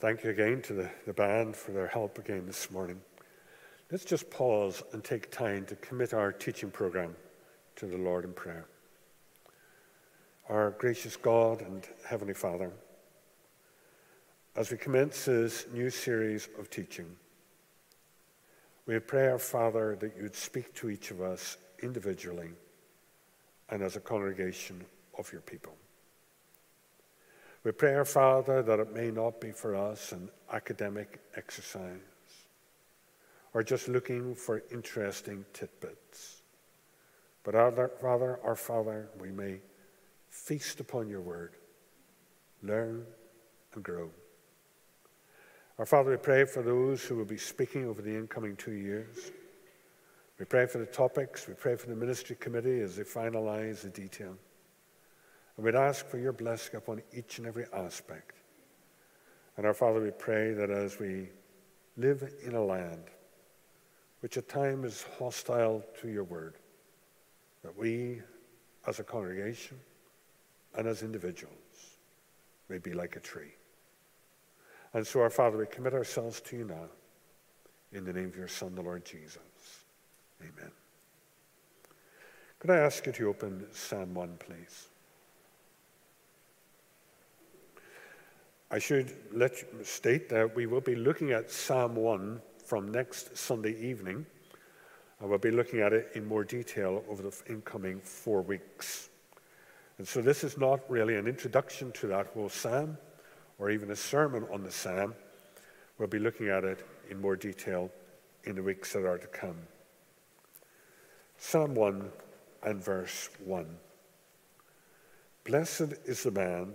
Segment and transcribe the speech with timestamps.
[0.00, 3.00] Thank you again to the, the band for their help again this morning.
[3.90, 7.16] Let's just pause and take time to commit our teaching program
[7.74, 8.68] to the Lord in prayer.
[10.48, 12.70] Our gracious God and Heavenly Father,
[14.54, 17.16] as we commence this new series of teaching,
[18.86, 22.50] we pray, our Father, that you'd speak to each of us individually
[23.68, 24.84] and as a congregation
[25.18, 25.74] of your people.
[27.68, 32.00] We pray, our Father, that it may not be for us an academic exercise
[33.52, 36.40] or just looking for interesting tidbits.
[37.44, 39.60] But, our Father, our Father, we may
[40.30, 41.56] feast upon your word,
[42.62, 43.04] learn
[43.74, 44.08] and grow.
[45.78, 49.30] Our Father, we pray for those who will be speaking over the incoming two years.
[50.38, 51.46] We pray for the topics.
[51.46, 54.38] We pray for the ministry committee as they finalize the detail.
[55.58, 58.36] And we'd ask for your blessing upon each and every aspect.
[59.56, 61.30] And our Father, we pray that as we
[61.96, 63.02] live in a land
[64.20, 66.54] which at times is hostile to your word,
[67.64, 68.22] that we
[68.86, 69.80] as a congregation
[70.76, 71.96] and as individuals
[72.68, 73.54] may be like a tree.
[74.94, 76.88] And so, our Father, we commit ourselves to you now
[77.92, 79.40] in the name of your Son, the Lord Jesus.
[80.40, 80.70] Amen.
[82.60, 84.88] Could I ask you to open Psalm 1, please?
[88.70, 93.34] I should let you state that we will be looking at Psalm 1 from next
[93.34, 94.26] Sunday evening.
[95.20, 99.08] And we'll be looking at it in more detail over the incoming four weeks.
[99.96, 102.98] And so this is not really an introduction to that whole psalm
[103.58, 105.14] or even a sermon on the psalm.
[105.98, 107.90] We'll be looking at it in more detail
[108.44, 109.56] in the weeks that are to come.
[111.38, 112.10] Psalm 1
[112.64, 113.66] and verse 1.
[115.44, 116.74] Blessed is the man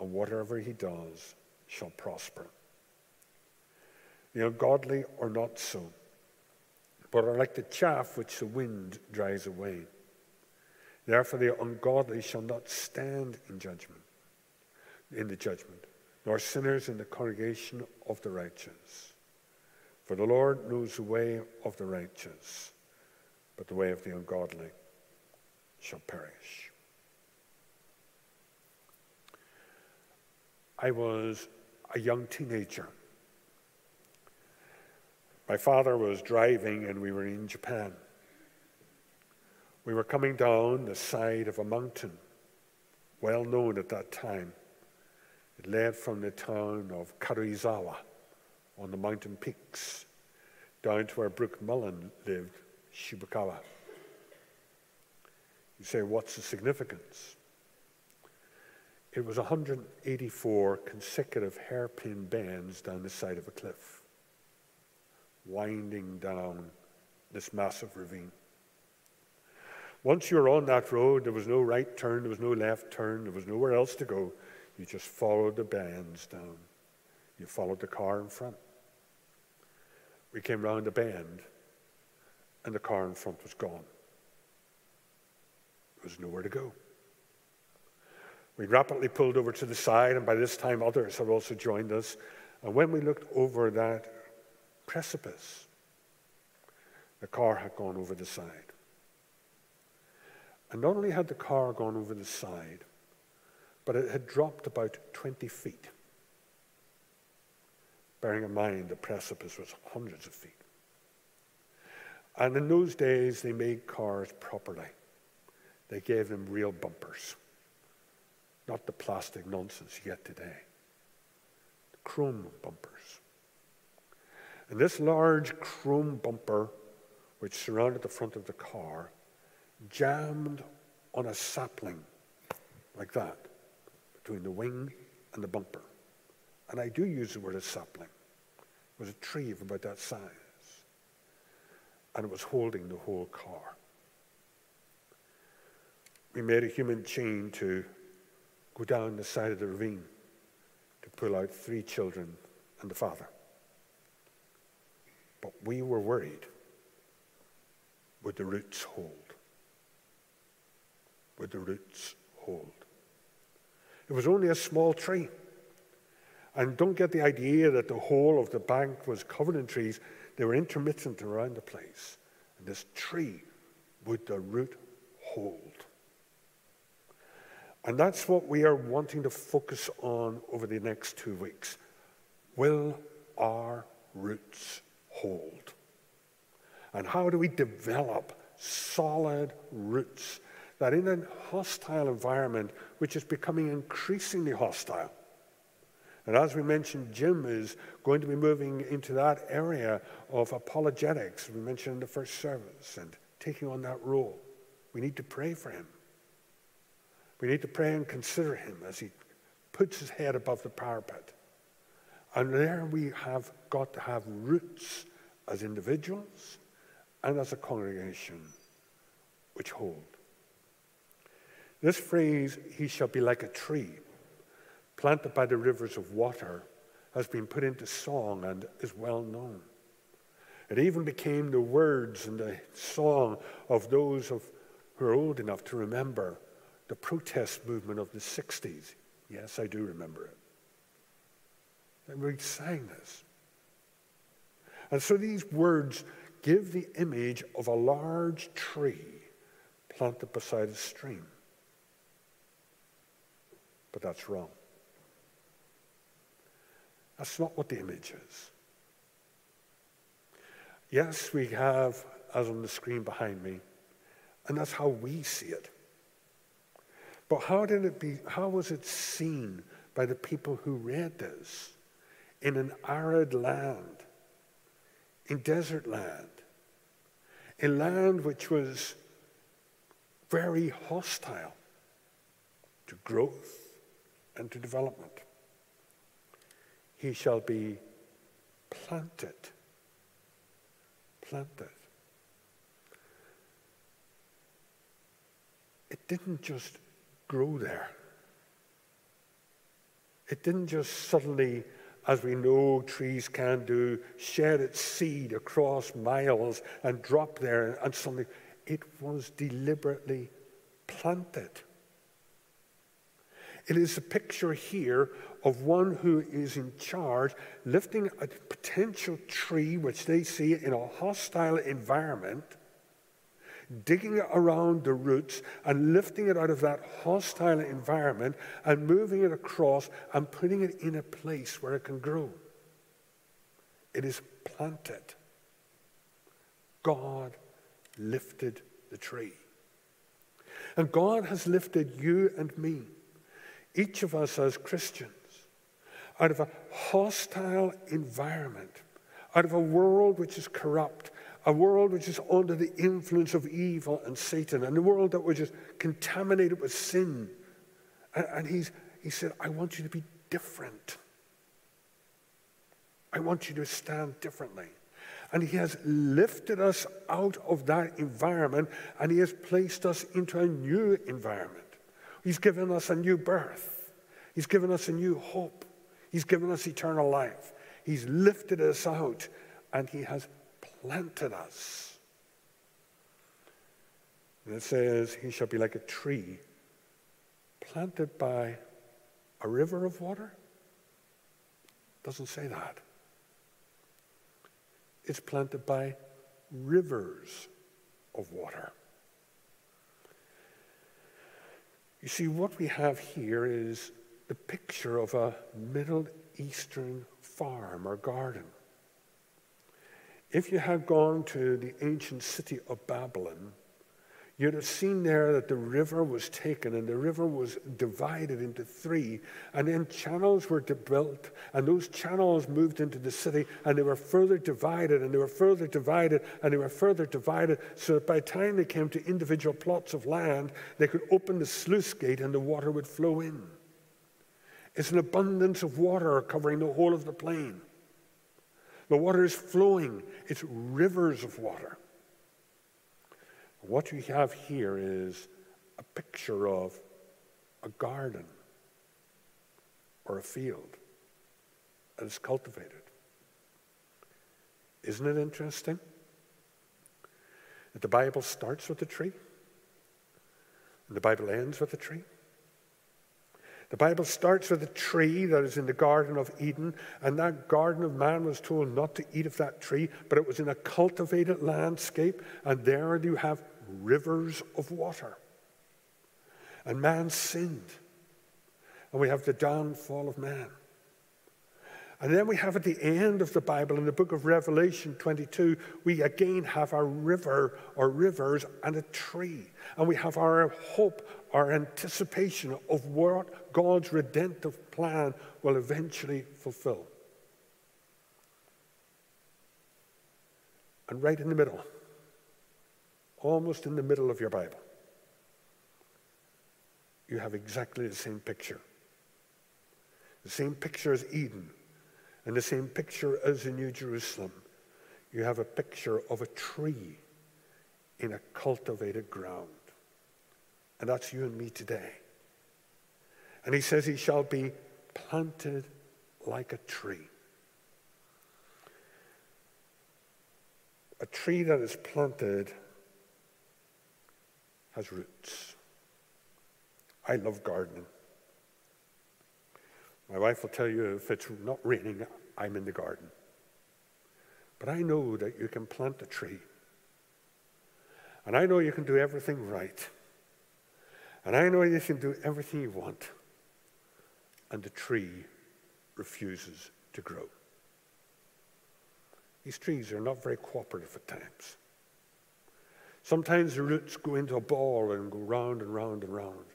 [0.00, 1.34] and whatever he does
[1.66, 2.48] shall prosper.
[4.34, 5.92] The ungodly are not so,
[7.10, 9.80] but are like the chaff which the wind dries away.
[11.06, 14.02] Therefore, the ungodly shall not stand in judgment,
[15.16, 15.86] in the judgment,
[16.26, 19.14] nor sinners in the congregation of the righteous.
[20.04, 22.72] For the Lord knows the way of the righteous,
[23.56, 24.68] but the way of the ungodly
[25.80, 26.70] shall perish.
[30.78, 31.48] I was
[31.94, 32.88] a young teenager
[35.48, 37.92] my father was driving and we were in Japan.
[39.86, 42.12] We were coming down the side of a mountain,
[43.22, 44.52] well known at that time.
[45.58, 47.96] It led from the town of Karuizawa
[48.78, 50.04] on the mountain peaks
[50.82, 52.58] down to where Brooke Mullen lived,
[52.94, 53.56] Shibukawa.
[55.78, 57.36] You say, what's the significance?
[59.18, 64.02] It was 184 consecutive hairpin bends down the side of a cliff
[65.44, 66.70] winding down
[67.32, 68.30] this massive ravine.
[70.04, 72.92] Once you were on that road, there was no right turn, there was no left
[72.92, 74.32] turn, there was nowhere else to go.
[74.78, 76.56] You just followed the bends down.
[77.40, 78.54] You followed the car in front.
[80.32, 81.42] We came round the bend,
[82.64, 83.82] and the car in front was gone.
[85.96, 86.72] There was nowhere to go.
[88.58, 91.92] We rapidly pulled over to the side, and by this time others had also joined
[91.92, 92.16] us.
[92.62, 94.12] And when we looked over that
[94.88, 95.66] precipice.
[97.20, 98.72] The car had gone over the side.
[100.72, 102.84] And not only had the car gone over the side,
[103.84, 105.88] but it had dropped about 20 feet.
[108.20, 110.52] Bearing in mind the precipice was hundreds of feet.
[112.36, 114.86] And in those days, they made cars properly.
[115.88, 117.36] They gave them real bumpers,
[118.68, 120.56] not the plastic nonsense you get today.
[122.04, 123.20] Chrome bumpers.
[124.70, 126.70] And this large chrome bumper,
[127.38, 129.10] which surrounded the front of the car,
[129.88, 130.62] jammed
[131.14, 132.02] on a sapling
[132.96, 133.38] like that
[134.14, 134.92] between the wing
[135.34, 135.82] and the bumper.
[136.70, 138.08] And I do use the word a sapling.
[138.58, 140.20] It was a tree of about that size.
[142.14, 143.76] And it was holding the whole car.
[146.34, 147.84] We made a human chain to
[148.78, 150.04] go down the side of the ravine
[151.02, 152.36] to pull out three children
[152.80, 153.28] and the father.
[155.40, 156.46] But we were worried
[158.22, 159.34] would the roots hold?
[161.38, 162.72] Would the roots hold?
[164.08, 165.28] It was only a small tree.
[166.56, 170.00] And don't get the idea that the whole of the bank was covered in trees.
[170.36, 172.18] They were intermittent around the place.
[172.58, 173.42] And this tree,
[174.04, 174.76] would the root
[175.22, 175.84] hold?
[177.84, 181.78] And that's what we are wanting to focus on over the next two weeks.
[182.56, 182.98] Will
[183.36, 185.74] our roots hold?
[186.92, 190.40] And how do we develop solid roots
[190.78, 191.18] that in a
[191.50, 195.12] hostile environment, which is becoming increasingly hostile,
[196.28, 201.48] and as we mentioned, Jim is going to be moving into that area of apologetics,
[201.48, 204.38] we mentioned in the first service, and taking on that role.
[204.92, 205.86] We need to pray for him.
[207.40, 209.10] We need to pray and consider him as he
[209.72, 211.34] puts his head above the parapet.
[212.34, 215.06] And there we have got to have roots
[215.46, 216.58] as individuals
[217.22, 218.40] and as a congregation
[219.54, 220.04] which hold.
[221.80, 223.98] This phrase, he shall be like a tree
[224.96, 226.64] planted by the rivers of water,
[227.14, 229.60] has been put into song and is well known.
[230.68, 233.38] It even became the words and the song
[233.68, 234.42] of those of,
[234.96, 236.38] who are old enough to remember
[236.88, 238.94] the protest movement of the 60s.
[239.30, 240.36] Yes, I do remember it.
[242.08, 243.24] And we sang this.
[244.90, 246.04] And so these words
[246.42, 249.22] give the image of a large tree
[249.94, 251.26] planted beside a stream.
[253.92, 254.48] But that's wrong.
[257.18, 258.50] That's not what the image is.
[260.90, 262.02] Yes, we have,
[262.34, 263.60] as on the screen behind me,
[264.46, 265.68] and that's how we see it.
[267.28, 269.62] But how did it be, how was it seen
[269.94, 271.70] by the people who read this
[272.40, 274.04] in an arid land,
[275.26, 276.28] in desert land,
[277.60, 278.94] a land which was
[280.30, 281.54] very hostile
[282.86, 283.72] to growth
[284.36, 285.12] and to development?
[286.96, 287.78] He shall be
[288.70, 289.34] planted.
[291.20, 291.68] Planted.
[295.90, 296.78] It didn't just
[297.28, 297.90] grow there.
[300.28, 301.64] It didn't just suddenly,
[302.06, 307.94] as we know trees can do, shed its seed across miles and drop there and
[307.94, 308.26] suddenly.
[308.66, 310.30] It was deliberately
[310.86, 311.50] planted.
[313.66, 315.10] It is a picture here
[315.44, 317.34] of one who is in charge,
[317.64, 322.44] lifting a potential tree which they see in a hostile environment
[323.84, 328.34] digging around the roots and lifting it out of that hostile environment
[328.64, 332.30] and moving it across and putting it in a place where it can grow.
[333.94, 335.14] It is planted.
[336.82, 337.36] God
[337.98, 339.32] lifted the tree.
[340.76, 342.82] And God has lifted you and me,
[343.74, 345.12] each of us as Christians,
[346.20, 348.82] out of a hostile environment,
[349.34, 351.10] out of a world which is corrupt,
[351.48, 355.20] a world which is under the influence of evil and Satan, and a world that
[355.20, 357.30] was just contaminated with sin.
[358.14, 358.70] And, and he's,
[359.02, 360.98] he said, I want you to be different.
[363.14, 364.66] I want you to stand differently.
[365.32, 368.68] And he has lifted us out of that environment
[369.00, 371.64] and he has placed us into a new environment.
[372.22, 373.90] He's given us a new birth.
[374.34, 375.64] He's given us a new hope.
[376.12, 377.52] He's given us eternal life.
[377.84, 379.26] He's lifted us out
[379.72, 380.28] and he has
[380.82, 381.96] planted us.
[384.46, 386.38] And it says, He shall be like a tree
[387.60, 388.56] planted by
[389.42, 390.32] a river of water.
[392.02, 392.78] Doesn't say that.
[395.04, 395.96] It's planted by
[396.50, 397.48] rivers
[398.14, 398.72] of water.
[402.02, 403.90] You see, what we have here is
[404.28, 406.06] the picture of a Middle
[406.36, 408.44] Eastern farm or garden.
[410.30, 413.52] If you had gone to the ancient city of Babylon,
[414.36, 418.62] you'd have seen there that the river was taken and the river was divided into
[418.62, 419.20] three,
[419.54, 423.96] and then channels were built, and those channels moved into the city, and they were
[423.96, 428.16] further divided, and they were further divided, and they were further divided, so that by
[428.16, 432.20] the time they came to individual plots of land, they could open the sluice gate
[432.20, 433.42] and the water would flow in.
[434.74, 437.62] It's an abundance of water covering the whole of the plain.
[438.88, 441.78] The water is flowing, it's rivers of water.
[443.60, 445.28] What we have here is
[445.78, 446.78] a picture of
[447.62, 448.24] a garden
[450.04, 450.76] or a field.
[451.98, 452.82] and it's cultivated.
[454.84, 455.80] Isn't it interesting?
[457.72, 459.12] That the Bible starts with a tree
[460.88, 462.04] and the Bible ends with a tree.
[463.70, 467.48] The Bible starts with a tree that is in the Garden of Eden, and that
[467.48, 470.48] Garden of Man was told not to eat of that tree, but it was in
[470.48, 473.42] a cultivated landscape, and there you have
[473.82, 475.18] rivers of water.
[476.64, 477.70] And man sinned,
[478.92, 480.48] and we have the downfall of man.
[482.00, 484.94] And then we have at the end of the Bible, in the book of Revelation
[484.94, 489.50] 22, we again have a river or rivers and a tree.
[489.76, 496.86] And we have our hope, our anticipation of what God's redemptive plan will eventually fulfill.
[500.88, 501.62] And right in the middle,
[503.18, 504.58] almost in the middle of your Bible,
[507.08, 508.60] you have exactly the same picture.
[510.24, 511.50] The same picture as Eden
[512.24, 514.32] and the same picture as in New Jerusalem,
[515.12, 516.98] you have a picture of a tree
[518.00, 519.48] in a cultivated ground.
[520.80, 521.92] And that's you and me today.
[523.44, 524.52] And he says he shall be
[524.94, 525.64] planted
[526.26, 527.08] like a tree.
[531.00, 532.52] A tree that is planted
[534.72, 535.54] has roots.
[537.06, 537.86] I love gardening.
[540.10, 542.06] My wife will tell you if it's not raining,
[542.36, 543.08] I'm in the garden.
[544.58, 546.38] But I know that you can plant a tree.
[548.26, 549.88] And I know you can do everything right.
[551.28, 553.10] And I know you can do everything you want.
[554.50, 555.26] And the tree
[555.96, 557.26] refuses to grow.
[559.44, 561.58] These trees are not very cooperative at times.
[563.02, 566.46] Sometimes the roots go into a ball and go round and round and round.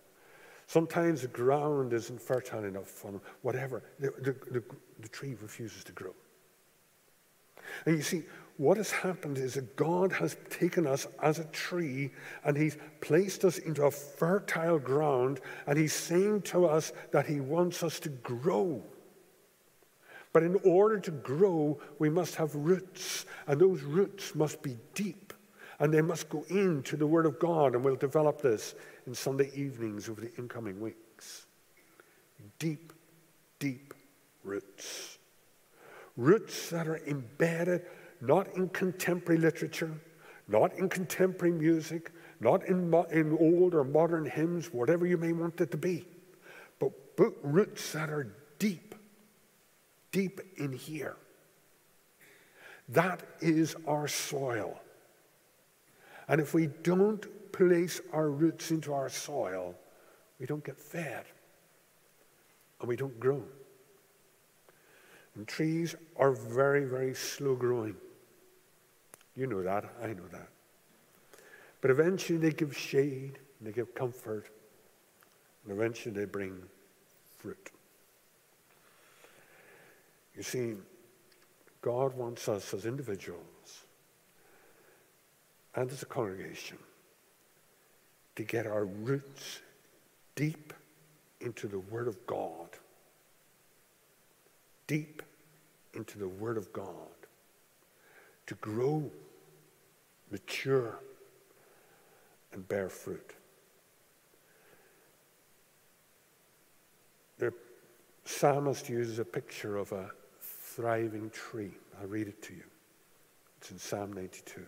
[0.66, 3.84] Sometimes the ground isn't fertile enough for them, whatever.
[4.00, 4.64] The, the, the,
[5.02, 6.16] the tree refuses to grow.
[7.86, 8.24] And you see,
[8.58, 12.12] what has happened is that God has taken us as a tree
[12.44, 17.40] and He's placed us into a fertile ground and He's saying to us that He
[17.40, 18.84] wants us to grow.
[20.32, 25.34] But in order to grow, we must have roots, and those roots must be deep
[25.80, 29.52] and they must go into the Word of God, and we'll develop this in Sunday
[29.54, 31.46] evenings over the incoming weeks.
[32.58, 32.94] Deep,
[33.60, 33.94] deep
[34.44, 35.13] roots.
[36.16, 37.86] Roots that are embedded
[38.22, 39.92] not in contemporary literature,
[40.48, 45.60] not in contemporary music, not in, in old or modern hymns, whatever you may want
[45.62, 46.06] it to be,
[46.80, 48.96] but, but roots that are deep,
[50.12, 51.16] deep in here.
[52.90, 54.80] That is our soil.
[56.28, 59.76] And if we don't place our roots into our soil,
[60.40, 61.26] we don't get fed
[62.80, 63.44] and we don't grow.
[65.36, 67.96] And trees are very, very slow growing.
[69.36, 70.50] You know that, I know that.
[71.82, 74.50] But eventually they give shade, and they give comfort,
[75.64, 76.62] and eventually they bring
[77.40, 77.72] fruit.
[80.36, 80.76] You see,
[81.82, 83.84] God wants us as individuals
[85.76, 86.78] and as a congregation
[88.36, 89.62] to get our roots
[90.36, 90.74] deep
[91.42, 92.70] into the Word of God.
[94.88, 95.23] Deep
[95.94, 96.88] into the Word of God.
[98.48, 99.10] To grow,
[100.32, 101.00] mature,
[102.52, 103.34] and bear fruit.
[107.40, 107.54] The
[108.26, 110.10] psalmist uses a picture of a
[110.42, 111.72] thriving tree.
[112.00, 112.64] I'll read it to you.
[113.60, 114.62] It's in Psalm 92.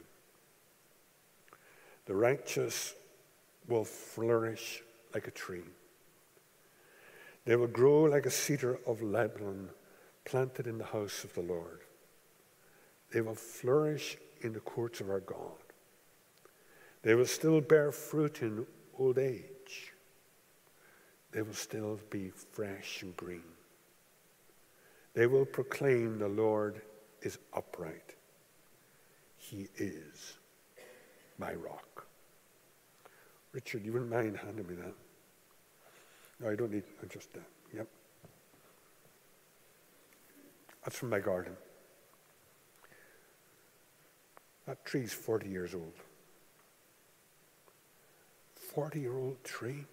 [2.06, 2.94] The righteous
[3.68, 5.64] will flourish like a tree.
[7.46, 9.70] They will grow like a cedar of Lebanon
[10.26, 11.82] planted in the house of the Lord.
[13.12, 15.52] They will flourish in the courts of our God.
[17.04, 18.66] They will still bear fruit in
[18.98, 19.94] old age.
[21.32, 23.44] They will still be fresh and green.
[25.14, 26.82] They will proclaim the Lord
[27.22, 28.16] is upright.
[29.38, 30.34] He is
[31.38, 32.06] my rock.
[33.52, 34.94] Richard, you wouldn't mind handing me that?
[36.40, 37.40] No, I don't need, I just, uh,
[40.86, 41.58] That's from my garden.
[44.68, 45.94] That tree's 40 years old.
[48.56, 49.86] 40 year old tree.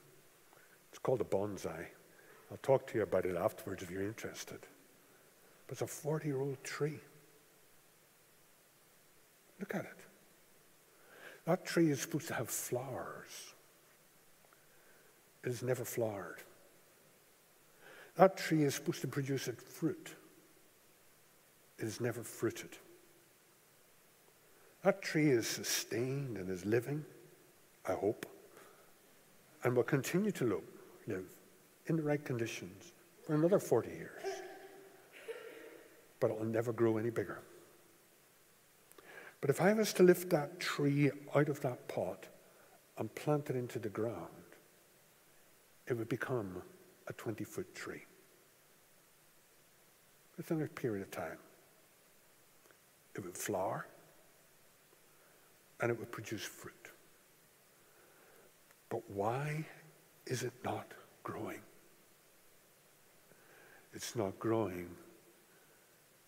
[0.90, 1.86] It's called a bonsai.
[2.50, 4.58] I'll talk to you about it afterwards if you're interested.
[5.66, 7.00] But it's a 40 year old tree.
[9.60, 9.98] Look at it.
[11.46, 13.54] That tree is supposed to have flowers.
[15.42, 16.42] It has never flowered.
[18.16, 20.14] That tree is supposed to produce fruit.
[21.82, 22.70] It has never fruited.
[24.84, 27.04] That tree is sustained and is living,
[27.84, 28.24] I hope,
[29.64, 30.62] and will continue to live,
[31.08, 31.26] live
[31.86, 32.92] in the right conditions
[33.26, 34.22] for another 40 years.
[36.20, 37.40] But it will never grow any bigger.
[39.40, 42.28] But if I was to lift that tree out of that pot
[42.96, 44.28] and plant it into the ground,
[45.88, 46.62] it would become
[47.08, 48.04] a 20 foot tree
[50.36, 51.38] within a period of time.
[53.14, 53.86] It would flower
[55.80, 56.74] and it would produce fruit.
[58.88, 59.66] But why
[60.26, 60.92] is it not
[61.22, 61.60] growing?
[63.94, 64.88] It's not growing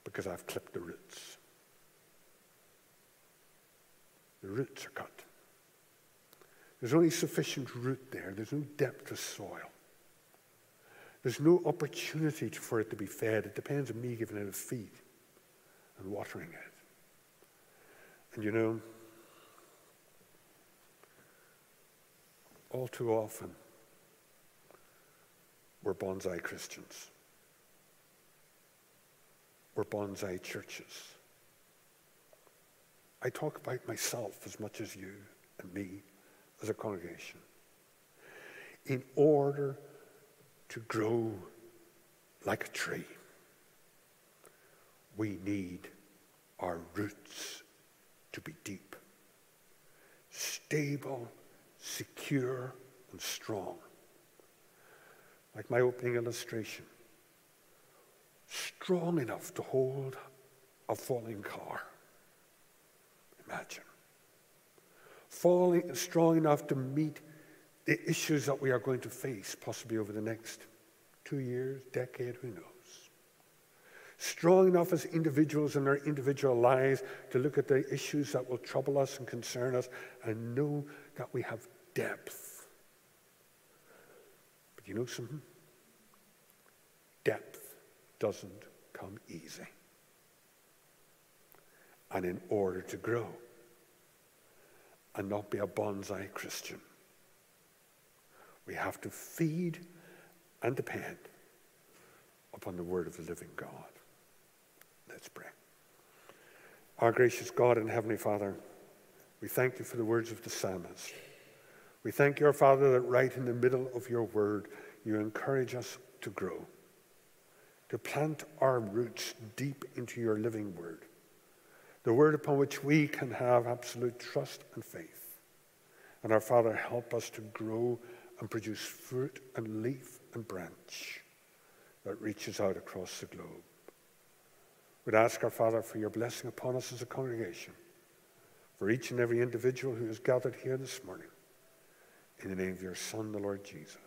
[0.02, 1.38] because I've clipped the roots.
[4.42, 5.22] The roots are cut.
[6.80, 8.34] There's only sufficient root there.
[8.36, 9.70] There's no depth of soil.
[11.22, 13.46] There's no opportunity for it to be fed.
[13.46, 14.90] It depends on me giving it a feed
[15.98, 16.73] and watering it.
[18.34, 18.80] And you know,
[22.70, 23.50] all too often,
[25.82, 27.10] we're bonsai Christians.
[29.76, 31.12] We're bonsai churches.
[33.22, 35.12] I talk about myself as much as you
[35.60, 36.02] and me
[36.62, 37.38] as a congregation.
[38.86, 39.78] In order
[40.70, 41.32] to grow
[42.44, 43.04] like a tree,
[45.16, 45.88] we need
[46.58, 47.63] our roots
[48.34, 48.94] to be deep,
[50.30, 51.28] stable,
[51.78, 52.74] secure,
[53.10, 53.76] and strong.
[55.56, 56.84] Like my opening illustration,
[58.48, 60.16] strong enough to hold
[60.88, 61.82] a falling car
[63.46, 63.84] imagine.
[65.28, 67.20] Falling strong enough to meet
[67.84, 70.62] the issues that we are going to face, possibly over the next
[71.24, 72.73] two years, decade, who knows.
[74.18, 78.58] Strong enough as individuals in our individual lives to look at the issues that will
[78.58, 79.88] trouble us and concern us
[80.24, 80.84] and know
[81.16, 82.66] that we have depth.
[84.76, 85.42] But you know something?
[87.24, 87.74] Depth
[88.18, 89.66] doesn't come easy
[92.12, 93.26] and in order to grow
[95.16, 96.80] and not be a bonsai Christian.
[98.66, 99.80] We have to feed
[100.62, 101.18] and depend
[102.54, 103.68] upon the word of the living God.
[105.14, 105.46] Let's pray.
[106.98, 108.54] Our gracious God and Heavenly Father,
[109.40, 111.14] we thank you for the words of the psalmist.
[112.02, 114.68] We thank your Father, that right in the middle of your word,
[115.06, 116.66] you encourage us to grow,
[117.88, 121.06] to plant our roots deep into your living word
[122.04, 125.38] the word upon which we can have absolute trust and faith.
[126.22, 127.98] And our Father, help us to grow
[128.40, 131.22] and produce fruit and leaf and branch
[132.04, 133.62] that reaches out across the globe.
[135.04, 137.74] We'd ask our Father for your blessing upon us as a congregation,
[138.78, 141.28] for each and every individual who is gathered here this morning.
[142.42, 143.98] In the name of your Son, the Lord Jesus.